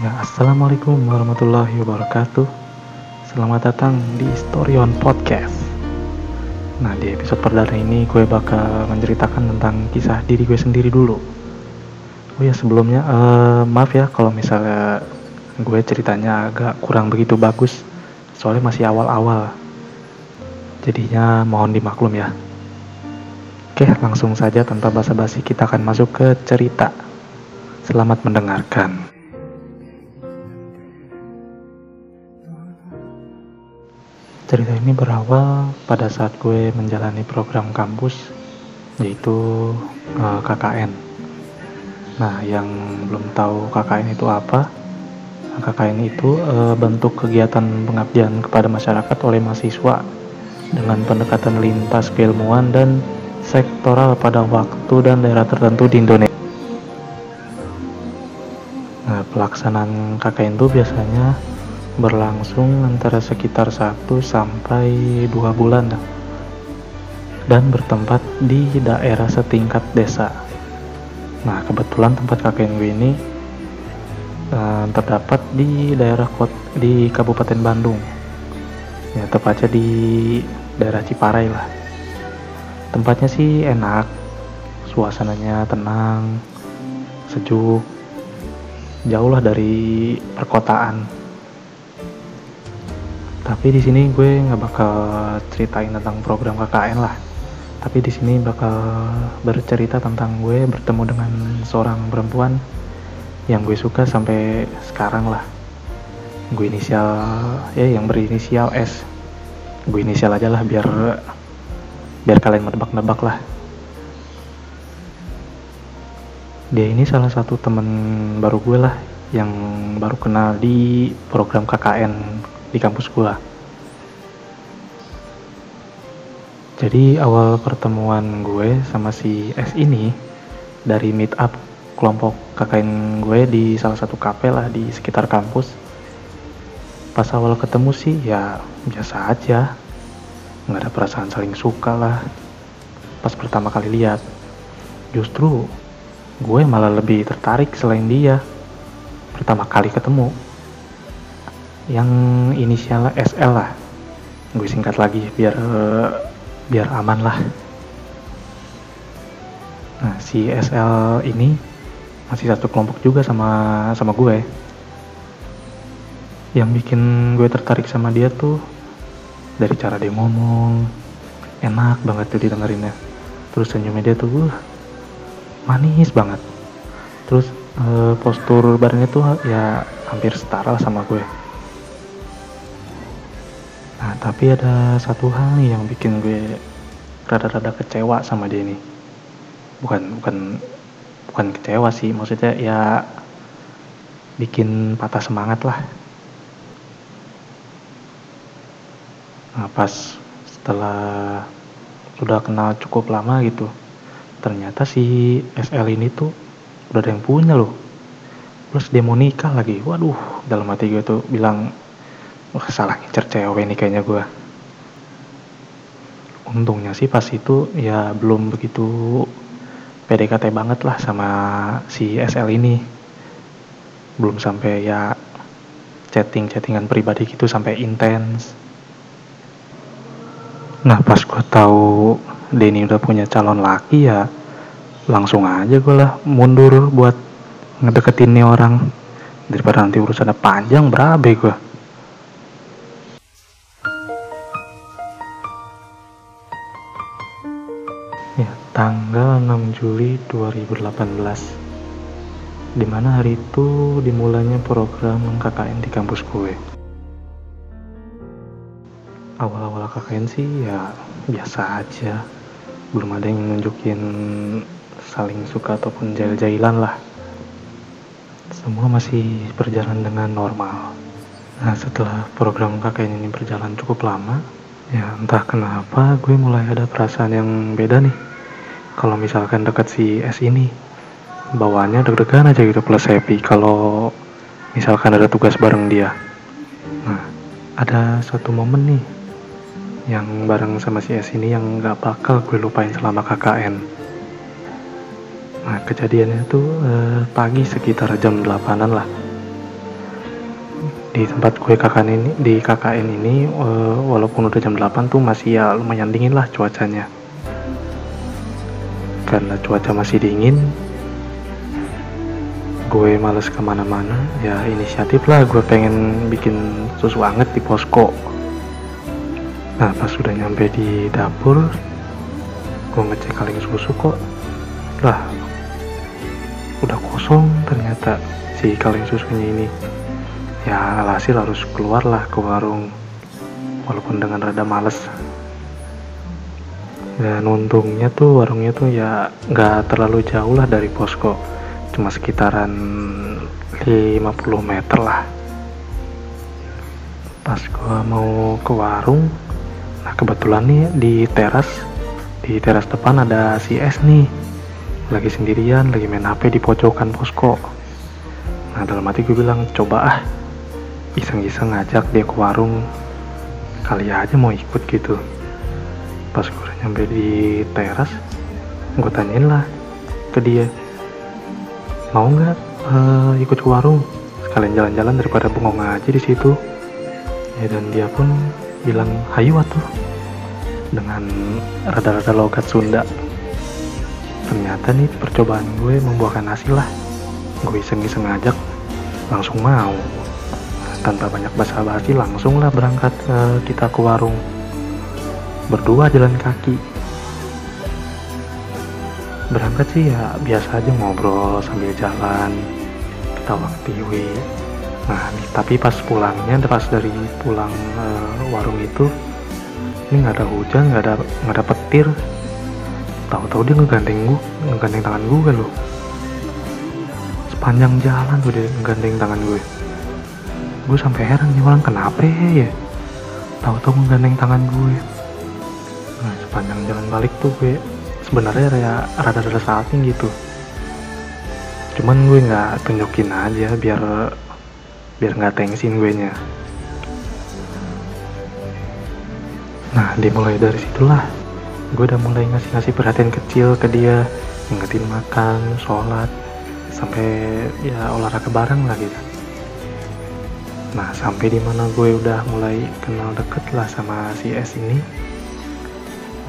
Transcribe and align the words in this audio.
Nah, 0.00 0.24
Assalamualaikum 0.24 0.96
warahmatullahi 1.12 1.76
wabarakatuh. 1.84 2.48
Selamat 3.28 3.68
datang 3.68 4.00
di 4.16 4.24
Storyon 4.32 4.96
Podcast. 4.96 5.52
Nah, 6.80 6.96
di 6.96 7.12
episode 7.12 7.36
perdana 7.44 7.76
ini 7.76 8.08
gue 8.08 8.24
bakal 8.24 8.88
menceritakan 8.88 9.52
tentang 9.52 9.92
kisah 9.92 10.24
diri 10.24 10.48
gue 10.48 10.56
sendiri 10.56 10.88
dulu. 10.88 11.20
Oh 12.32 12.40
ya, 12.40 12.56
sebelumnya 12.56 13.04
uh, 13.04 13.68
maaf 13.68 13.92
ya 13.92 14.08
kalau 14.08 14.32
misalnya 14.32 15.04
gue 15.60 15.80
ceritanya 15.84 16.48
agak 16.48 16.80
kurang 16.80 17.12
begitu 17.12 17.36
bagus. 17.36 17.84
Soalnya 18.40 18.64
masih 18.72 18.88
awal-awal. 18.88 19.52
Jadinya 20.80 21.44
mohon 21.44 21.76
dimaklum 21.76 22.16
ya. 22.16 22.32
Oke, 23.76 23.84
langsung 24.00 24.32
saja 24.32 24.64
tanpa 24.64 24.88
basa-basi 24.88 25.44
kita 25.44 25.68
akan 25.68 25.84
masuk 25.84 26.08
ke 26.08 26.40
cerita. 26.48 26.88
Selamat 27.84 28.24
mendengarkan 28.24 29.09
Cerita 34.50 34.74
ini 34.74 34.90
berawal 34.90 35.70
pada 35.86 36.10
saat 36.10 36.34
gue 36.42 36.74
menjalani 36.74 37.22
program 37.22 37.70
kampus 37.70 38.34
yaitu 38.98 39.30
uh, 40.18 40.26
eh, 40.26 40.40
KKN. 40.42 40.90
Nah, 42.18 42.42
yang 42.42 42.66
belum 43.06 43.30
tahu 43.30 43.70
KKN 43.70 44.10
itu 44.10 44.26
apa? 44.26 44.66
KKN 45.62 46.02
itu 46.02 46.42
uh, 46.42 46.74
bentuk 46.74 47.14
kegiatan 47.14 47.62
pengabdian 47.62 48.42
kepada 48.42 48.66
masyarakat 48.66 49.18
oleh 49.22 49.38
mahasiswa 49.38 50.02
dengan 50.74 50.98
pendekatan 51.06 51.62
lintas 51.62 52.10
keilmuan 52.10 52.74
dan 52.74 52.98
sektoral 53.46 54.18
pada 54.18 54.42
waktu 54.42 54.94
dan 55.06 55.22
daerah 55.22 55.46
tertentu 55.46 55.86
di 55.86 56.02
Indonesia. 56.02 56.34
Nah, 59.06 59.22
pelaksanaan 59.30 60.18
KKN 60.18 60.58
itu 60.58 60.66
biasanya 60.66 61.38
berlangsung 61.98 62.86
antara 62.86 63.18
sekitar 63.18 63.72
1 63.74 64.06
sampai 64.22 64.86
2 65.26 65.58
bulan 65.58 65.90
dan 67.50 67.66
bertempat 67.74 68.22
di 68.38 68.70
daerah 68.78 69.26
setingkat 69.26 69.82
desa. 69.90 70.30
Nah, 71.42 71.66
kebetulan 71.66 72.14
tempat 72.14 72.38
kakek 72.46 72.70
gue 72.78 72.94
ini 72.94 73.10
uh, 74.54 74.86
terdapat 74.94 75.40
di 75.56 75.98
daerah 75.98 76.30
kot 76.30 76.52
di 76.78 77.10
Kabupaten 77.10 77.58
Bandung. 77.58 77.98
Ya, 79.18 79.26
tepatnya 79.26 79.66
di 79.66 79.88
daerah 80.78 81.02
Ciparai 81.02 81.50
lah. 81.50 81.66
Tempatnya 82.94 83.26
sih 83.26 83.66
enak, 83.66 84.06
suasananya 84.94 85.66
tenang, 85.66 86.38
sejuk, 87.26 87.82
jauh 89.10 89.30
lah 89.30 89.42
dari 89.42 90.14
perkotaan 90.38 91.19
tapi 93.50 93.74
di 93.74 93.82
sini 93.82 94.06
gue 94.14 94.46
nggak 94.46 94.62
bakal 94.62 94.94
ceritain 95.50 95.90
tentang 95.90 96.22
program 96.22 96.54
KKN 96.54 97.02
lah. 97.02 97.18
Tapi 97.82 97.98
di 97.98 98.06
sini 98.14 98.38
bakal 98.38 98.78
bercerita 99.42 99.98
tentang 99.98 100.38
gue 100.38 100.70
bertemu 100.70 101.02
dengan 101.02 101.32
seorang 101.66 101.98
perempuan 102.14 102.54
yang 103.50 103.66
gue 103.66 103.74
suka 103.74 104.06
sampai 104.06 104.70
sekarang 104.86 105.26
lah. 105.26 105.42
Gue 106.54 106.70
inisial 106.70 107.10
ya 107.74 107.90
yang 107.90 108.06
berinisial 108.06 108.70
S. 108.70 109.02
Gue 109.90 110.06
inisial 110.06 110.30
aja 110.30 110.46
lah 110.46 110.62
biar 110.62 110.86
biar 112.22 112.38
kalian 112.38 112.70
menebak-nebak 112.70 113.18
lah. 113.18 113.42
Dia 116.70 116.86
ini 116.86 117.02
salah 117.02 117.34
satu 117.34 117.58
temen 117.58 117.88
baru 118.38 118.62
gue 118.62 118.78
lah 118.78 118.94
yang 119.34 119.50
baru 119.98 120.14
kenal 120.14 120.54
di 120.54 121.10
program 121.34 121.66
KKN 121.66 122.46
di 122.70 122.78
kampus 122.78 123.10
gua. 123.10 123.38
Jadi 126.80 127.20
awal 127.20 127.60
pertemuan 127.60 128.40
gue 128.40 128.80
sama 128.88 129.12
si 129.12 129.52
S 129.52 129.76
ini 129.76 130.08
dari 130.80 131.12
meet 131.12 131.36
up 131.36 131.52
kelompok 131.92 132.32
KKN 132.56 133.20
gue 133.20 133.40
di 133.44 133.64
salah 133.76 134.00
satu 134.00 134.16
kafe 134.16 134.48
lah 134.48 134.72
di 134.72 134.88
sekitar 134.88 135.28
kampus. 135.28 135.68
Pas 137.12 137.28
awal 137.36 137.52
ketemu 137.60 137.92
sih 137.92 138.16
ya 138.24 138.64
biasa 138.88 139.28
aja, 139.28 139.76
nggak 140.72 140.80
ada 140.80 140.88
perasaan 140.88 141.28
saling 141.28 141.52
suka 141.52 141.92
lah. 141.92 142.24
Pas 143.20 143.36
pertama 143.36 143.68
kali 143.68 144.00
lihat, 144.00 144.24
justru 145.12 145.68
gue 146.40 146.60
malah 146.64 146.88
lebih 146.88 147.28
tertarik 147.28 147.76
selain 147.76 148.08
dia. 148.08 148.40
Pertama 149.36 149.68
kali 149.68 149.92
ketemu, 149.92 150.32
yang 151.90 152.10
inisialnya 152.54 153.10
SL 153.18 153.50
lah. 153.50 153.70
Gue 154.54 154.70
singkat 154.70 154.94
lagi 154.94 155.26
biar 155.34 155.54
biar 156.70 156.86
aman 156.94 157.18
lah. 157.18 157.38
Nah 160.00 160.14
si 160.22 160.46
SL 160.46 161.26
ini 161.26 161.58
masih 162.30 162.46
satu 162.46 162.70
kelompok 162.70 163.02
juga 163.02 163.26
sama 163.26 163.90
sama 163.98 164.14
gue. 164.14 164.38
Yang 166.54 166.70
bikin 166.82 167.00
gue 167.34 167.50
tertarik 167.50 167.90
sama 167.90 168.14
dia 168.14 168.30
tuh 168.30 168.62
dari 169.58 169.74
cara 169.74 169.98
dia 169.98 170.14
ngomong 170.14 170.86
enak 171.62 171.98
banget 172.06 172.26
tuh 172.30 172.40
didengerinnya. 172.42 172.94
Terus 173.50 173.74
senyumnya 173.74 174.14
dia 174.14 174.14
tuh 174.14 174.46
uh, 174.46 174.54
manis 175.66 176.14
banget. 176.14 176.38
Terus 177.26 177.50
uh, 177.82 178.14
postur 178.22 178.78
badannya 178.78 179.10
tuh 179.10 179.26
ya 179.42 179.82
hampir 180.10 180.34
setara 180.34 180.78
sama 180.78 181.02
gue 181.06 181.39
tapi 184.20 184.52
ada 184.52 185.00
satu 185.00 185.32
hal 185.32 185.56
nih 185.56 185.72
yang 185.72 185.88
bikin 185.88 186.20
gue 186.20 186.60
rada-rada 187.24 187.72
kecewa 187.72 188.20
sama 188.20 188.44
dia 188.52 188.60
nih. 188.60 188.76
Bukan 189.80 190.20
bukan 190.20 190.60
bukan 191.32 191.46
kecewa 191.56 191.88
sih, 191.88 192.12
maksudnya 192.12 192.52
ya 192.52 193.08
bikin 194.36 195.00
patah 195.00 195.24
semangat 195.24 195.64
lah. 195.64 195.80
Nah, 199.56 199.68
pas 199.72 199.92
setelah 200.44 201.00
sudah 202.20 202.44
kenal 202.44 202.76
cukup 202.76 203.08
lama 203.08 203.40
gitu, 203.40 203.72
ternyata 204.44 204.84
si 204.84 205.40
SL 205.56 205.96
ini 205.96 206.12
tuh 206.12 206.28
udah 206.92 207.00
ada 207.00 207.08
yang 207.16 207.24
punya 207.24 207.56
loh. 207.56 207.72
Plus 208.68 208.92
dia 208.92 209.00
mau 209.00 209.16
nikah 209.16 209.56
lagi. 209.56 209.80
Waduh, 209.80 210.44
dalam 210.44 210.68
hati 210.68 210.92
gue 210.92 211.02
tuh 211.02 211.24
bilang 211.32 211.72
wah 212.50 212.66
salah 212.70 212.98
ngincer 212.98 213.30
cewek 213.30 213.64
nih 213.66 213.76
kayaknya 213.78 214.02
gue 214.02 214.22
untungnya 216.50 216.90
sih 216.90 217.06
pas 217.06 217.22
itu 217.30 217.70
ya 217.78 218.10
belum 218.10 218.50
begitu 218.50 219.22
PDKT 220.10 220.50
banget 220.50 220.82
lah 220.82 220.98
sama 220.98 221.30
si 221.86 222.18
SL 222.18 222.50
ini. 222.50 222.82
Belum 224.18 224.42
sampai 224.42 224.82
ya 224.82 225.14
chatting-chattingan 226.10 226.90
pribadi 226.90 227.30
gitu 227.30 227.46
sampai 227.46 227.78
intens. 227.78 228.50
Nah 230.82 230.98
pas 231.06 231.22
gue 231.22 231.42
tahu 231.46 232.18
Denny 232.50 232.82
udah 232.82 232.98
punya 232.98 233.30
calon 233.30 233.62
laki 233.62 234.10
ya 234.10 234.26
langsung 235.06 235.46
aja 235.46 235.78
gue 235.78 235.94
lah 235.94 236.18
mundur 236.26 236.90
buat 236.90 237.14
ngedeketin 237.78 238.34
nih 238.34 238.42
orang. 238.42 238.90
Daripada 239.46 239.86
nanti 239.86 240.02
urusannya 240.02 240.34
panjang 240.34 240.90
berabe 240.90 241.38
gue 241.38 241.54
tanggal 249.60 249.76
6 249.76 249.76
Juli 249.76 250.16
2018 250.32 252.80
di 252.80 252.86
mana 252.88 253.20
hari 253.20 253.36
itu 253.36 254.00
dimulainya 254.00 254.56
program 254.64 255.20
KKN 255.36 255.84
di 255.84 255.92
kampus 255.92 256.24
gue. 256.32 256.56
Awal-awal 259.36 259.84
KKN 259.92 260.24
sih 260.32 260.48
ya 260.64 260.96
biasa 261.28 261.84
aja. 261.84 262.24
Belum 262.96 263.12
ada 263.12 263.28
yang 263.28 263.52
nunjukin 263.52 264.00
saling 265.12 265.44
suka 265.44 265.76
ataupun 265.76 266.16
jail-jailan 266.16 266.80
lah. 266.80 266.96
Semua 268.56 268.88
masih 268.88 269.44
berjalan 269.60 270.00
dengan 270.00 270.32
normal. 270.32 270.96
Nah 271.60 271.76
setelah 271.76 272.24
program 272.32 272.80
KKN 272.80 273.20
ini 273.20 273.28
berjalan 273.28 273.76
cukup 273.76 274.08
lama 274.08 274.40
ya 274.90 275.14
entah 275.20 275.44
kenapa 275.44 276.16
gue 276.18 276.34
mulai 276.34 276.66
ada 276.66 276.82
perasaan 276.88 277.30
yang 277.30 277.46
beda 277.78 278.02
nih 278.02 278.29
kalau 279.00 279.16
misalkan 279.16 279.64
dekat 279.64 279.88
si 279.88 280.20
S 280.20 280.44
ini 280.44 280.68
bawaannya 281.56 282.04
deg-degan 282.04 282.52
aja 282.52 282.60
gitu 282.60 282.84
plus 282.84 283.08
happy. 283.08 283.40
Kalau 283.40 284.12
misalkan 284.76 285.16
ada 285.16 285.24
tugas 285.24 285.56
bareng 285.56 285.88
dia. 285.88 286.12
Nah 287.08 287.24
ada 287.80 288.20
suatu 288.20 288.52
momen 288.52 288.92
nih 288.92 289.02
yang 290.12 290.44
bareng 290.44 290.76
sama 290.76 291.00
si 291.00 291.16
S 291.16 291.32
ini 291.32 291.56
yang 291.56 291.80
gak 291.80 291.96
bakal 292.04 292.44
gue 292.44 292.60
lupain 292.60 292.92
selama 292.92 293.24
KKN 293.24 294.00
nah 295.60 295.76
kejadiannya 295.84 296.48
tuh 296.48 296.64
eh, 296.88 297.20
pagi 297.36 297.60
sekitar 297.68 298.16
jam 298.16 298.40
8an 298.40 298.90
lah. 298.90 299.04
Di 301.12 301.28
tempat 301.28 301.56
gue 301.56 301.76
KKN 301.76 302.08
ini 302.08 302.30
di 302.40 302.54
KKN 302.62 303.06
ini 303.20 303.34
uh, 303.50 303.98
walaupun 304.08 304.46
udah 304.46 304.60
jam 304.62 304.78
8 304.78 305.10
tuh 305.10 305.20
masih 305.20 305.58
ya 305.58 305.74
lumayan 305.74 306.14
dingin 306.14 306.32
lah 306.32 306.46
cuacanya 306.48 307.19
karena 309.30 309.54
cuaca 309.62 309.94
masih 309.94 310.18
dingin 310.18 310.58
gue 312.90 313.14
males 313.22 313.46
ke 313.46 313.62
mana-mana. 313.62 314.18
Ya 314.42 314.66
inisiatif 314.66 315.22
lah. 315.30 315.46
Gue 315.46 315.62
pengen 315.62 316.26
bikin 316.26 316.90
susu 316.98 317.22
anget 317.22 317.46
di 317.54 317.62
posko. 317.62 318.10
Nah 319.78 319.94
pas 319.94 320.10
sudah 320.10 320.34
nyampe 320.34 320.66
di 320.74 321.06
dapur 321.14 321.70
gue 322.90 323.02
ngecek 323.06 323.30
kaleng 323.38 323.62
susu 323.62 323.94
kok. 323.94 324.18
Lah 325.06 325.22
udah 326.82 326.98
kosong 327.14 327.46
ternyata 327.70 328.18
si 328.58 328.74
kaleng 328.74 329.06
susunya 329.06 329.46
ini. 329.46 329.66
Ya 330.66 331.06
alhasil 331.06 331.38
harus 331.38 331.62
keluar 331.78 332.02
lah 332.02 332.26
ke 332.26 332.42
warung. 332.42 332.90
Walaupun 333.86 334.18
dengan 334.18 334.42
rada 334.42 334.66
males 334.66 335.06
dan 337.20 337.44
untungnya 337.44 338.08
tuh 338.08 338.40
warungnya 338.40 338.72
tuh 338.72 338.88
ya 338.88 339.28
nggak 339.52 339.92
terlalu 339.92 340.24
jauh 340.24 340.56
lah 340.56 340.64
dari 340.64 340.88
posko. 340.88 341.36
Cuma 341.92 342.08
sekitaran 342.08 342.72
50 343.84 344.24
meter 344.64 344.98
lah. 345.04 345.28
Pas 347.44 347.60
gua 347.76 348.00
mau 348.00 348.56
ke 348.64 348.72
warung 348.72 349.28
nah 350.00 350.16
kebetulan 350.16 350.64
nih 350.64 350.84
di 350.96 351.14
teras 351.28 351.68
di 352.40 352.56
teras 352.56 352.88
depan 352.88 353.20
ada 353.20 353.60
si 353.60 353.76
S 353.76 354.00
nih. 354.00 354.24
Lagi 355.12 355.28
sendirian 355.28 355.92
lagi 355.92 356.08
main 356.08 356.24
HP 356.24 356.56
di 356.56 356.60
pojokan 356.62 357.12
posko. 357.12 357.60
Nah 358.72 358.88
dalam 358.88 359.04
hati 359.04 359.20
gue 359.28 359.36
bilang 359.36 359.68
coba 359.76 360.08
ah 360.08 360.18
iseng-iseng 361.20 361.76
ngajak 361.76 362.08
dia 362.16 362.24
ke 362.24 362.32
warung. 362.32 362.80
Kali 363.84 364.08
aja 364.08 364.40
mau 364.40 364.56
ikut 364.56 364.88
gitu 364.88 365.20
pas 366.30 366.46
gue 366.46 366.68
nyampe 366.82 367.02
di 367.10 367.28
teras 367.74 368.10
gue 368.94 369.10
tanyain 369.10 369.50
lah 369.50 369.64
ke 370.30 370.38
dia 370.38 370.66
mau 372.14 372.26
nggak 372.26 372.58
uh, 372.90 373.34
ikut 373.38 373.58
ke 373.58 373.66
warung? 373.70 374.02
Sekalian 374.50 374.74
jalan-jalan 374.74 375.14
daripada 375.22 375.46
bengong 375.46 375.78
aja 375.78 376.10
di 376.10 376.18
situ. 376.18 376.58
Ya 377.62 377.66
dan 377.70 377.86
dia 377.94 378.06
pun 378.10 378.26
bilang 378.82 379.06
hayu 379.38 379.62
tuh 379.70 379.84
dengan 380.90 381.22
rada-rada 381.86 382.34
logat 382.34 382.66
Sunda. 382.66 383.06
Ternyata 384.50 384.90
nih 384.90 385.06
percobaan 385.22 385.66
gue 385.78 386.02
membuahkan 386.02 386.50
hasil 386.50 386.74
lah. 386.74 386.88
Gue 387.62 387.78
iseng-iseng 387.78 388.26
ngajak 388.26 388.56
langsung 389.30 389.62
mau. 389.62 389.94
Tanpa 391.06 391.30
banyak 391.30 391.54
basa-basi 391.54 392.10
langsunglah 392.12 392.74
berangkat 392.74 393.14
uh, 393.30 393.62
kita 393.62 393.86
ke 393.86 394.02
warung 394.02 394.34
berdua 395.70 396.10
jalan 396.10 396.34
kaki. 396.42 396.74
Berangkat 399.54 399.86
sih 399.94 400.10
ya 400.10 400.34
biasa 400.42 400.82
aja 400.82 400.90
ngobrol 400.98 401.62
sambil 401.62 401.94
jalan. 401.94 402.50
Ketawa 403.38 403.70
piwi 403.86 404.26
nah 405.08 405.26
nih, 405.34 405.46
tapi 405.50 405.74
pas 405.74 405.96
pulangnya 406.06 406.54
pas 406.70 406.86
dari 406.86 407.10
pulang 407.42 407.72
uh, 407.98 408.46
warung 408.54 408.78
itu 408.78 409.10
ini 410.06 410.22
nggak 410.22 410.38
ada 410.38 410.46
hujan 410.46 410.82
nggak 410.92 411.02
ada 411.02 411.14
nggak 411.18 411.54
ada 411.58 411.64
petir. 411.66 412.06
Tahu-tahu 413.30 413.62
dia 413.66 413.74
ngegandeng 413.78 414.18
gue 414.26 414.38
ngegandeng 414.70 415.02
tangan 415.06 415.22
gue 415.22 415.40
kan 415.46 415.54
loh 415.54 415.72
sepanjang 417.50 417.94
jalan 418.02 418.38
tuh 418.42 418.52
dia 418.54 418.66
ngegandeng 418.78 419.14
tangan 419.18 419.40
gue. 419.50 419.60
Gue 420.86 420.98
sampai 420.98 421.22
heran 421.26 421.50
nih 421.54 421.62
orang 421.62 421.82
kenapa 421.82 422.22
ya? 422.54 422.70
Tahu-tahu 423.60 423.92
menggandeng 423.98 424.34
tangan 424.38 424.62
gue 424.62 424.94
sepanjang 426.60 426.92
jalan 426.92 427.06
balik 427.08 427.32
tuh 427.40 427.48
gue 427.56 427.80
sebenarnya 428.28 428.68
ya 428.76 428.94
rada-rada 429.16 429.56
salting 429.64 430.04
gitu. 430.04 430.28
Cuman 431.96 432.28
gue 432.28 432.44
nggak 432.44 432.84
tunjukin 432.84 433.32
aja 433.32 433.72
biar 433.80 434.28
biar 435.16 435.32
nggak 435.40 435.56
tensin 435.56 435.96
gue 435.96 436.12
nya. 436.12 436.36
Nah 439.96 440.12
dimulai 440.20 440.60
dari 440.60 440.76
situlah 440.76 441.24
gue 441.96 442.04
udah 442.04 442.20
mulai 442.20 442.44
ngasih-ngasih 442.52 442.92
perhatian 442.92 443.32
kecil 443.32 443.80
ke 443.80 443.88
dia 443.88 444.28
ngingetin 444.68 445.00
makan 445.08 445.80
sholat 445.80 446.28
sampai 446.92 447.64
ya 447.80 448.12
olahraga 448.12 448.52
bareng 448.52 448.84
lah 448.84 449.00
gitu. 449.00 449.16
Nah 450.92 451.08
sampai 451.16 451.48
di 451.48 451.60
mana 451.64 451.88
gue 451.96 452.20
udah 452.20 452.44
mulai 452.52 452.84
kenal 453.00 453.32
deket 453.32 453.64
lah 453.72 453.88
sama 453.88 454.28
si 454.36 454.52
S 454.52 454.76
ini, 454.76 455.00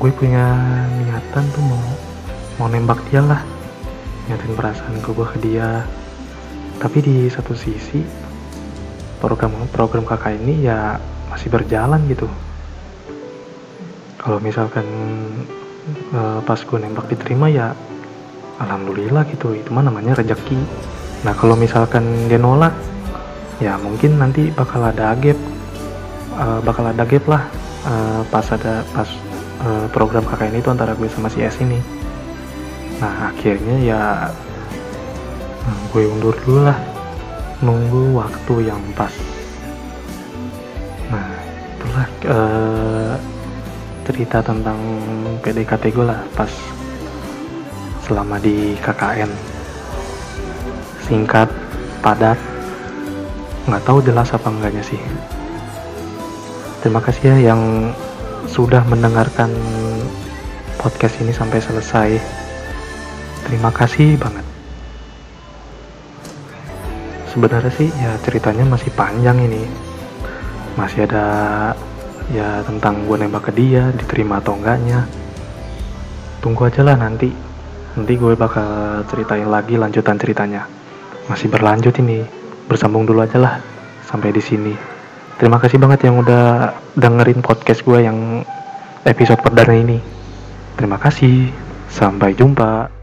gue 0.01 0.09
punya 0.17 0.57
niatan 0.97 1.45
tuh 1.53 1.61
mau 1.61 1.85
mau 2.57 2.65
nembak 2.65 2.97
dia 3.13 3.21
lah, 3.21 3.45
nyatain 4.25 4.57
perasaan 4.57 4.97
gue 4.97 5.13
ke 5.13 5.37
dia. 5.37 5.85
Tapi 6.81 6.97
di 7.05 7.29
satu 7.29 7.53
sisi 7.53 8.01
program 9.21 9.53
program 9.69 10.01
kakak 10.01 10.41
ini 10.41 10.65
ya 10.65 10.97
masih 11.29 11.53
berjalan 11.53 12.01
gitu. 12.09 12.25
Kalau 14.17 14.41
misalkan 14.41 14.85
uh, 16.13 16.39
pas 16.41 16.57
gue 16.57 16.77
nembak 16.81 17.05
diterima 17.09 17.45
ya 17.49 17.73
alhamdulillah 18.61 19.25
gitu 19.29 19.57
itu 19.57 19.69
mah 19.73 19.85
namanya 19.85 20.17
rezeki 20.17 20.57
nah 21.25 21.33
kalau 21.37 21.53
misalkan 21.57 22.29
dia 22.29 22.37
nolak 22.41 22.73
ya 23.61 23.77
mungkin 23.77 24.17
nanti 24.17 24.49
bakal 24.53 24.81
ada 24.81 25.13
gap 25.17 25.37
uh, 26.37 26.59
bakal 26.65 26.85
ada 26.89 27.03
gap 27.05 27.25
lah 27.29 27.43
uh, 27.85 28.21
pas 28.29 28.45
ada 28.53 28.81
pas 28.93 29.09
uh, 29.61 29.87
program 29.93 30.25
kakak 30.25 30.51
ini 30.51 30.59
tuh 30.59 30.73
antara 30.73 30.97
gue 30.97 31.07
sama 31.09 31.29
si 31.29 31.41
S 31.41 31.61
ini. 31.61 31.77
Nah 33.01 33.33
akhirnya 33.33 33.77
ya 33.81 34.01
nah, 35.65 35.77
gue 35.93 36.03
undur 36.09 36.35
dulu 36.45 36.65
lah. 36.65 36.77
Nunggu 37.61 38.17
waktu 38.17 38.73
yang 38.73 38.81
pas. 38.97 39.13
Nah 41.13 41.29
itulah 41.77 42.07
uh, 42.29 43.13
cerita 44.05 44.41
tentang 44.41 44.77
PDKT 45.45 45.93
gue 45.93 46.05
lah 46.05 46.21
pas 46.33 46.49
selama 48.01 48.41
di 48.41 48.75
KKN 48.81 49.29
singkat 51.05 51.47
padat 52.01 52.35
nggak 53.69 53.83
tahu 53.85 54.01
jelas 54.01 54.33
apa 54.33 54.49
enggaknya 54.49 54.81
sih. 54.81 54.97
Terima 56.81 56.97
kasih 56.97 57.37
ya 57.37 57.53
yang 57.53 57.93
sudah 58.49 58.81
mendengarkan 58.87 59.51
podcast 60.81 61.21
ini 61.21 61.29
sampai 61.29 61.59
selesai. 61.61 62.09
Terima 63.45 63.69
kasih 63.69 64.17
banget. 64.17 64.45
Sebenarnya 67.29 67.71
sih 67.71 67.87
ya 67.87 68.17
ceritanya 68.25 68.65
masih 68.65 68.89
panjang 68.97 69.37
ini. 69.39 69.63
Masih 70.75 71.05
ada 71.05 71.25
ya 72.31 72.63
tentang 72.63 73.05
gue 73.05 73.17
nembak 73.19 73.49
ke 73.49 73.51
dia 73.55 73.93
diterima 73.93 74.41
atau 74.41 74.57
enggaknya. 74.57 75.05
Tunggu 76.41 76.67
aja 76.67 76.81
lah 76.81 76.97
nanti. 76.97 77.31
Nanti 77.91 78.13
gue 78.15 78.33
bakal 78.35 79.03
ceritain 79.07 79.47
lagi 79.47 79.77
lanjutan 79.77 80.17
ceritanya. 80.17 80.65
Masih 81.29 81.47
berlanjut 81.47 81.93
ini. 82.01 82.23
Bersambung 82.67 83.05
dulu 83.05 83.23
aja 83.23 83.37
lah 83.37 83.55
sampai 84.07 84.31
di 84.35 84.41
sini. 84.43 84.90
Terima 85.41 85.57
kasih 85.57 85.81
banget 85.81 86.05
yang 86.05 86.21
udah 86.21 86.69
dengerin 86.93 87.41
podcast 87.41 87.81
gue 87.81 88.05
yang 88.05 88.45
episode 89.09 89.41
perdana 89.41 89.73
ini. 89.73 89.97
Terima 90.77 91.01
kasih. 91.01 91.49
Sampai 91.89 92.37
jumpa. 92.37 93.00